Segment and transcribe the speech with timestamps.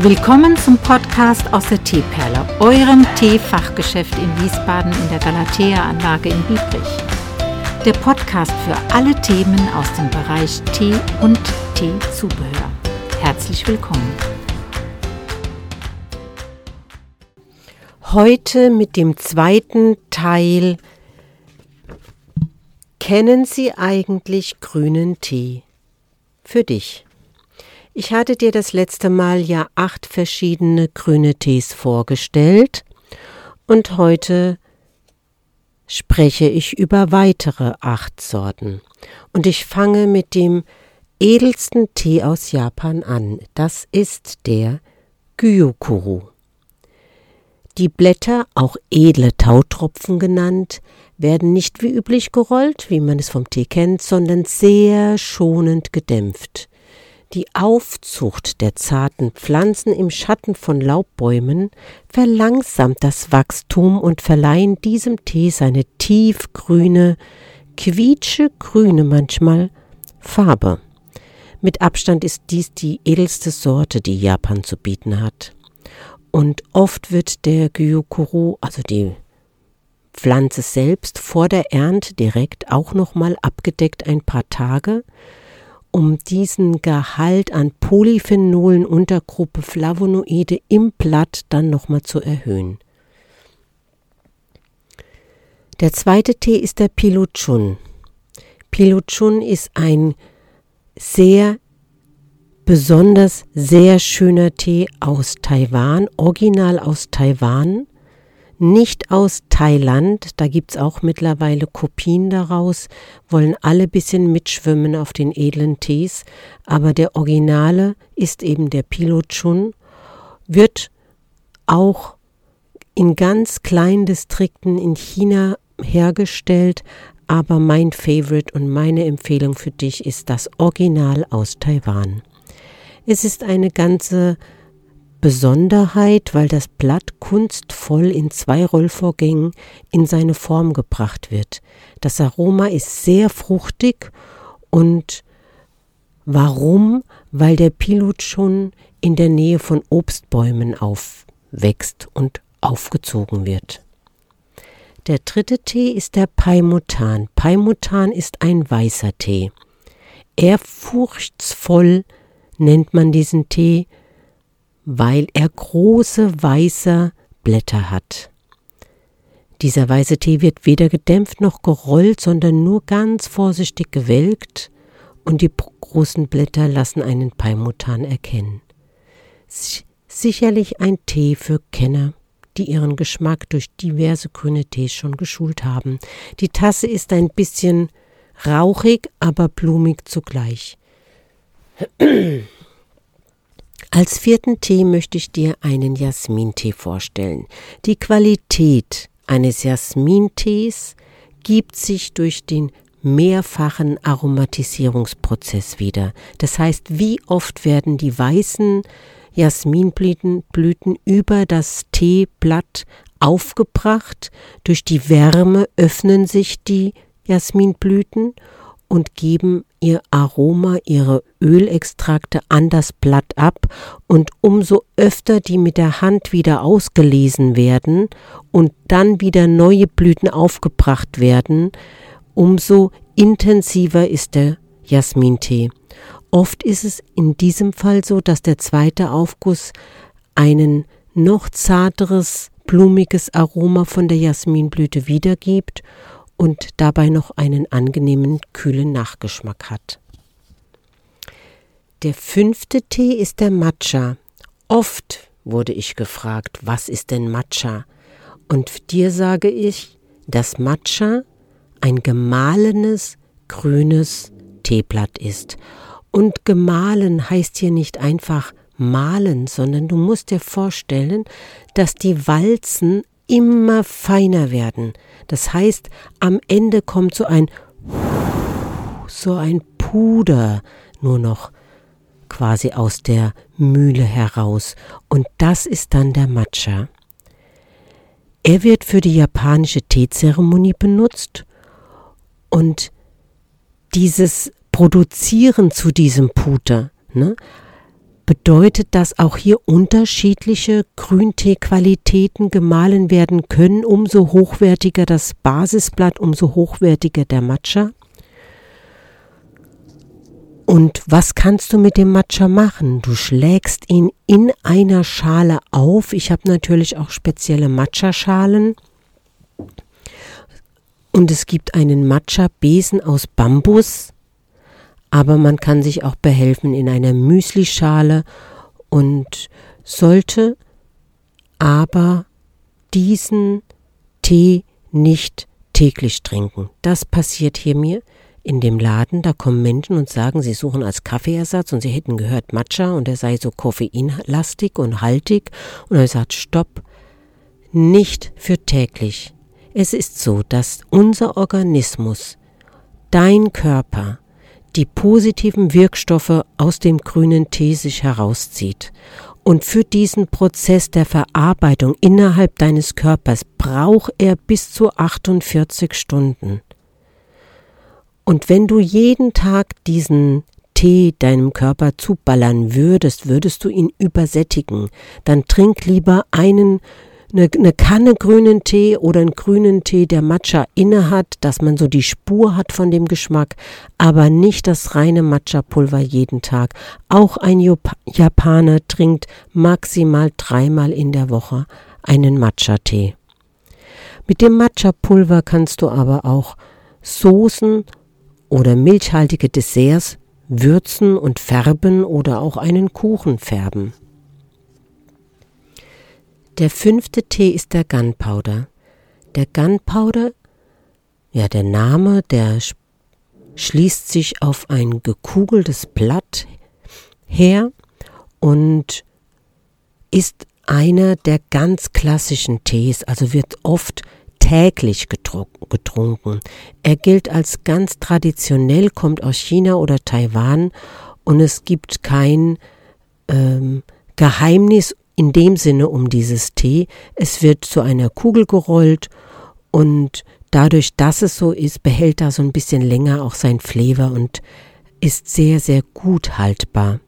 [0.00, 6.88] Willkommen zum Podcast aus der Teeperle, eurem Teefachgeschäft in Wiesbaden in der Galatea-Anlage in Biebrich.
[7.82, 11.40] Der Podcast für alle Themen aus dem Bereich Tee und
[11.74, 12.70] Teezubehör.
[13.22, 14.12] Herzlich willkommen.
[18.12, 20.76] Heute mit dem zweiten Teil
[23.00, 25.62] Kennen Sie eigentlich grünen Tee?
[26.44, 27.05] Für dich.
[27.98, 32.84] Ich hatte dir das letzte Mal ja acht verschiedene grüne Tees vorgestellt
[33.66, 34.58] und heute
[35.86, 38.82] spreche ich über weitere acht Sorten.
[39.32, 40.64] Und ich fange mit dem
[41.20, 43.38] edelsten Tee aus Japan an.
[43.54, 44.80] Das ist der
[45.38, 46.20] Gyokuru.
[47.78, 50.82] Die Blätter, auch edle Tautropfen genannt,
[51.16, 56.68] werden nicht wie üblich gerollt, wie man es vom Tee kennt, sondern sehr schonend gedämpft.
[57.36, 61.70] Die Aufzucht der zarten Pflanzen im Schatten von Laubbäumen
[62.08, 67.18] verlangsamt das Wachstum und verleihen diesem Tee seine tiefgrüne,
[67.76, 69.68] quietschegrüne manchmal
[70.18, 70.80] Farbe.
[71.60, 75.52] Mit Abstand ist dies die edelste Sorte, die Japan zu bieten hat.
[76.30, 79.12] Und oft wird der Gyokuro, also die
[80.14, 85.04] Pflanze selbst, vor der Ernte direkt auch nochmal abgedeckt ein paar Tage,
[85.96, 92.78] um diesen Gehalt an Polyphenolen Untergruppe Flavonoide im Blatt dann nochmal zu erhöhen.
[95.80, 97.78] Der zweite Tee ist der Piluchun.
[98.70, 100.14] Piluchun ist ein
[100.98, 101.56] sehr
[102.66, 107.86] besonders sehr schöner Tee aus Taiwan, original aus Taiwan
[108.58, 112.88] nicht aus Thailand, da gibt's auch mittlerweile Kopien daraus,
[113.28, 116.24] wollen alle bisschen mitschwimmen auf den edlen Tees,
[116.64, 119.72] aber der Originale ist eben der Pilochun,
[120.46, 120.90] wird
[121.66, 122.16] auch
[122.94, 126.82] in ganz kleinen Distrikten in China hergestellt,
[127.26, 132.22] aber mein Favorite und meine Empfehlung für dich ist das Original aus Taiwan.
[133.06, 134.36] Es ist eine ganze
[135.20, 139.52] Besonderheit, weil das Blatt kunstvoll in zwei Rollvorgängen
[139.90, 141.62] in seine Form gebracht wird.
[142.00, 144.12] Das Aroma ist sehr fruchtig
[144.70, 145.24] und
[146.24, 147.02] warum?
[147.32, 153.82] Weil der Pilot schon in der Nähe von Obstbäumen aufwächst und aufgezogen wird.
[155.06, 157.28] Der dritte Tee ist der Paimutan.
[157.36, 159.52] Paimutan ist ein weißer Tee.
[160.36, 162.04] Ehrfurchtsvoll
[162.58, 163.86] nennt man diesen Tee,
[164.86, 168.30] weil er große weiße Blätter hat.
[169.60, 174.70] Dieser weiße Tee wird weder gedämpft noch gerollt, sondern nur ganz vorsichtig gewelkt
[175.24, 178.62] und die großen Blätter lassen einen Paimutan erkennen.
[180.06, 182.14] Sicherlich ein Tee für Kenner,
[182.56, 185.98] die ihren Geschmack durch diverse grüne Tees schon geschult haben.
[186.38, 187.88] Die Tasse ist ein bisschen
[188.46, 190.78] rauchig, aber blumig zugleich.
[193.96, 197.46] Als vierten Tee möchte ich dir einen Jasmintee vorstellen.
[197.86, 200.96] Die Qualität eines Jasmintees
[201.42, 206.12] gibt sich durch den mehrfachen Aromatisierungsprozess wieder.
[206.36, 208.82] Das heißt, wie oft werden die weißen
[209.32, 212.82] Jasminblüten Blüten über das Teeblatt
[213.18, 214.30] aufgebracht.
[214.64, 216.92] Durch die Wärme öffnen sich die
[217.26, 218.34] Jasminblüten
[218.88, 223.66] und geben ihr Aroma, ihre Ölextrakte an das Blatt ab
[224.06, 228.08] und umso öfter die mit der Hand wieder ausgelesen werden
[228.50, 231.72] und dann wieder neue Blüten aufgebracht werden,
[232.34, 235.70] umso intensiver ist der Jasmintee.
[236.30, 239.72] Oft ist es in diesem Fall so, dass der zweite Aufguss
[240.34, 245.82] einen noch zarteres, blumiges Aroma von der Jasminblüte wiedergibt
[246.36, 250.00] und dabei noch einen angenehmen, kühlen Nachgeschmack hat.
[252.02, 254.18] Der fünfte Tee ist der Matcha.
[254.68, 257.86] Oft wurde ich gefragt, was ist denn Matcha?
[258.48, 261.22] Und dir sage ich, dass Matcha
[261.80, 263.16] ein gemahlenes,
[263.48, 264.30] grünes
[264.62, 265.56] Teeblatt ist.
[266.10, 271.24] Und gemahlen heißt hier nicht einfach malen, sondern du musst dir vorstellen,
[271.72, 274.92] dass die Walzen immer feiner werden.
[275.28, 275.88] Das heißt,
[276.20, 277.50] am Ende kommt so ein
[279.06, 280.62] so ein Puder
[281.00, 281.52] nur noch
[282.28, 284.76] quasi aus der Mühle heraus
[285.08, 286.88] und das ist dann der Matcha.
[288.42, 291.44] Er wird für die japanische Teezeremonie benutzt
[292.50, 292.92] und
[293.94, 297.34] dieses Produzieren zu diesem Puder ne,
[298.26, 307.24] Bedeutet, dass auch hier unterschiedliche Grünteequalitäten gemahlen werden können, umso hochwertiger das Basisblatt, umso hochwertiger
[307.24, 307.90] der Matcha?
[310.66, 313.00] Und was kannst du mit dem Matcha machen?
[313.00, 316.12] Du schlägst ihn in einer Schale auf.
[316.12, 318.74] Ich habe natürlich auch spezielle Matcha-Schalen.
[321.12, 324.12] Und es gibt einen Matcha-Besen aus Bambus
[325.10, 328.24] aber man kann sich auch behelfen in einer Müslischale
[328.88, 329.48] und
[329.82, 330.56] sollte
[331.58, 332.26] aber
[332.92, 333.62] diesen
[334.22, 336.70] Tee nicht täglich trinken.
[336.82, 338.02] Das passiert hier mir
[338.46, 339.22] in dem Laden.
[339.22, 343.08] Da kommen Menschen und sagen, sie suchen als Kaffeeersatz und sie hätten gehört Matcha und
[343.08, 345.50] er sei so koffeinlastig und haltig.
[345.88, 346.82] Und er sagt, stopp,
[347.72, 349.34] nicht für täglich.
[349.74, 352.38] Es ist so, dass unser Organismus,
[353.10, 354.20] dein Körper,
[354.76, 358.92] die positiven Wirkstoffe aus dem grünen Tee sich herauszieht.
[359.42, 366.62] Und für diesen Prozess der Verarbeitung innerhalb deines Körpers braucht er bis zu 48 Stunden.
[368.26, 370.42] Und wenn du jeden Tag diesen
[370.74, 374.90] Tee deinem Körper zuballern würdest, würdest du ihn übersättigen.
[375.24, 376.80] Dann trink lieber einen
[377.32, 381.76] eine, eine Kanne grünen Tee oder einen grünen Tee, der Matcha inne hat, dass man
[381.76, 383.56] so die Spur hat von dem Geschmack,
[383.98, 386.74] aber nicht das reine Matcha-Pulver jeden Tag.
[387.08, 387.60] Auch ein
[388.06, 391.66] Japaner trinkt maximal dreimal in der Woche
[392.02, 393.14] einen Matcha-Tee.
[394.26, 396.56] Mit dem Matcha-Pulver kannst du aber auch
[397.02, 397.84] Soßen
[398.48, 403.92] oder milchhaltige Desserts würzen und färben oder auch einen Kuchen färben.
[406.58, 408.68] Der fünfte Tee ist der Gunpowder.
[409.34, 410.30] Der Gunpowder,
[411.32, 412.58] ja, der Name, der
[413.56, 416.46] schließt sich auf ein gekugeltes Blatt
[417.26, 417.72] her
[418.40, 419.04] und
[420.10, 424.02] ist einer der ganz klassischen Tees, also wird oft
[424.46, 426.38] täglich getrunken.
[426.84, 430.70] Er gilt als ganz traditionell, kommt aus China oder Taiwan
[431.24, 432.56] und es gibt kein
[433.26, 433.82] ähm,
[434.14, 436.86] Geheimnis in dem Sinne um dieses Tee.
[437.16, 439.08] Es wird zu einer Kugel gerollt
[439.72, 440.22] und
[440.52, 444.42] dadurch, dass es so ist, behält er so ein bisschen länger auch sein Flavor und
[445.00, 447.00] ist sehr, sehr gut haltbar.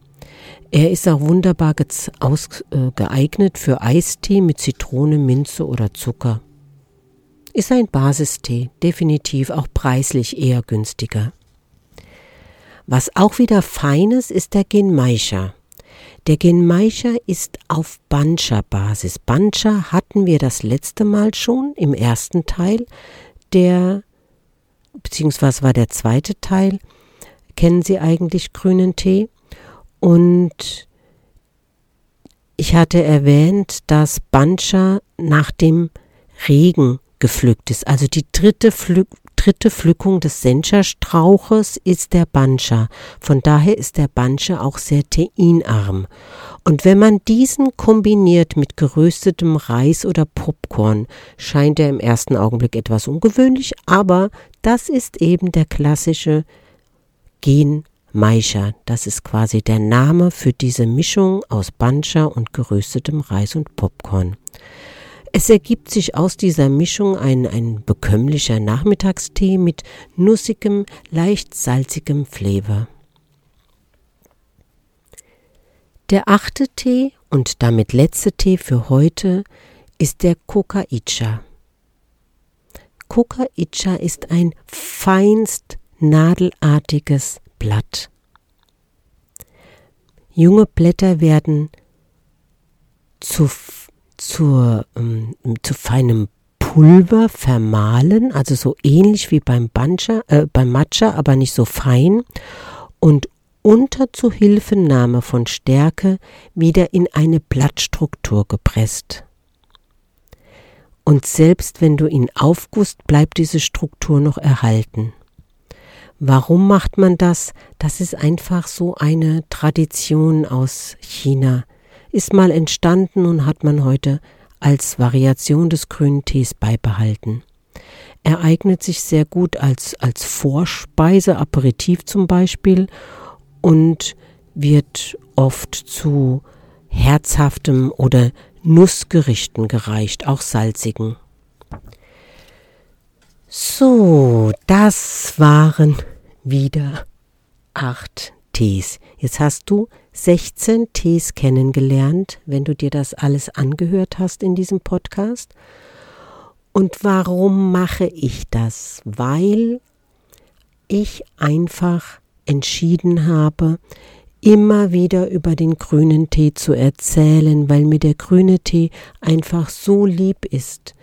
[0.73, 6.40] Er ist auch wunderbar äh, geeignet für Eistee mit Zitrone, Minze oder Zucker.
[7.58, 11.32] Ist ein Basistee, definitiv auch preislich eher günstiger.
[12.87, 15.55] Was auch wieder feines ist der Genmaisha.
[16.28, 19.19] Der Genmaisha ist auf Bancha-Basis.
[19.19, 22.87] Bancha hatten wir das letzte Mal schon im ersten Teil,
[23.52, 24.04] der,
[25.02, 26.78] beziehungsweise war der zweite Teil.
[27.56, 29.31] Kennen Sie eigentlich grünen Tee?
[29.99, 30.87] Und
[32.56, 35.90] ich hatte erwähnt, dass Bancha nach dem
[36.46, 37.86] Regen gepflückt ist.
[37.86, 42.88] Also die dritte Pflück dritte Pflückung des Sencha-Strauches ist der Bancha.
[43.20, 46.06] Von daher ist der Bancha auch sehr teinarm.
[46.64, 51.06] Und wenn man diesen kombiniert mit geröstetem Reis oder Popcorn,
[51.36, 54.30] scheint er im ersten Augenblick etwas ungewöhnlich, aber
[54.62, 56.44] das ist eben der klassische
[57.40, 58.72] Gen Maisha.
[58.86, 64.37] Das ist quasi der Name für diese Mischung aus Bancha und geröstetem Reis und Popcorn.
[65.32, 69.82] Es ergibt sich aus dieser Mischung ein, ein bekömmlicher Nachmittagstee mit
[70.16, 72.88] nussigem, leicht salzigem Flavor.
[76.11, 79.44] Der achte Tee und damit letzte Tee für heute
[79.99, 81.42] ist der Kokaicha.
[83.08, 88.11] Kokaicha ist ein feinst nadelartiges Blatt.
[90.32, 91.70] Junge Blätter werden
[93.20, 93.49] zu
[94.18, 101.14] zur, ähm, zu feinem Pulver vermahlen, also so ähnlich wie beim, Bancha, äh, beim Matcha,
[101.14, 102.22] aber nicht so fein
[103.00, 103.28] und
[103.62, 106.18] unter Zuhilfenahme von Stärke
[106.54, 109.25] wieder in eine Blattstruktur gepresst.
[111.04, 115.14] Und selbst wenn du ihn aufgusst, bleibt diese Struktur noch erhalten.
[116.18, 117.52] Warum macht man das?
[117.78, 121.64] Das ist einfach so eine Tradition aus China
[122.10, 124.20] ist mal entstanden und hat man heute
[124.60, 127.42] als Variation des grünen Tees beibehalten.
[128.22, 132.88] Er eignet sich sehr gut als, als Vorspeise, Aperitif zum Beispiel,
[133.60, 134.16] und
[134.54, 136.42] wird oft zu
[136.88, 141.16] herzhaftem oder Nussgerichten gereicht, auch salzigen.
[143.46, 145.96] So, das waren
[146.44, 147.06] wieder
[147.72, 148.98] acht Tees.
[149.18, 154.80] Jetzt hast du 16 Tees kennengelernt, wenn du dir das alles angehört hast in diesem
[154.80, 155.54] Podcast.
[156.72, 159.00] Und warum mache ich das?
[159.04, 159.80] Weil
[160.88, 163.78] ich einfach entschieden habe,
[164.40, 170.04] immer wieder über den grünen Tee zu erzählen, weil mir der grüne Tee einfach so
[170.04, 170.96] lieb ist.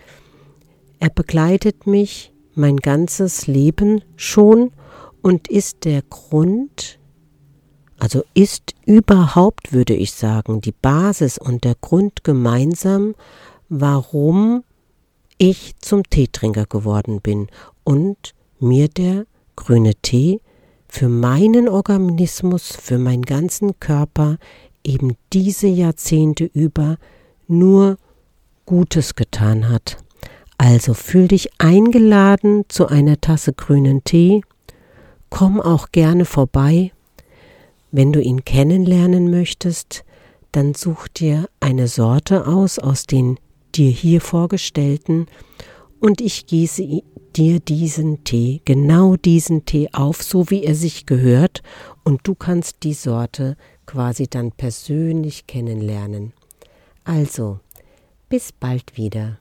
[1.00, 4.74] Er begleitet mich mein ganzes Leben schon
[5.21, 7.00] und ist der Grund,
[7.98, 13.16] also ist überhaupt, würde ich sagen, die Basis und der Grund gemeinsam,
[13.70, 14.64] warum
[15.38, 17.48] ich zum Teetrinker geworden bin
[17.84, 19.25] und mir der
[19.56, 20.42] grüne Tee
[20.88, 24.38] für meinen Organismus, für meinen ganzen Körper
[24.84, 26.98] eben diese Jahrzehnte über
[27.48, 27.98] nur
[28.66, 29.98] Gutes getan hat.
[30.58, 34.42] Also fühl dich eingeladen zu einer Tasse grünen Tee,
[35.30, 36.92] komm auch gerne vorbei.
[37.98, 40.04] Wenn du ihn kennenlernen möchtest,
[40.52, 43.40] dann such dir eine Sorte aus aus den
[43.74, 45.28] dir hier vorgestellten
[46.02, 47.04] und ich gieße
[47.38, 51.62] dir diesen Tee, genau diesen Tee auf, so wie er sich gehört,
[52.04, 56.34] und du kannst die Sorte quasi dann persönlich kennenlernen.
[57.06, 57.62] Also,
[58.28, 59.40] bis bald wieder.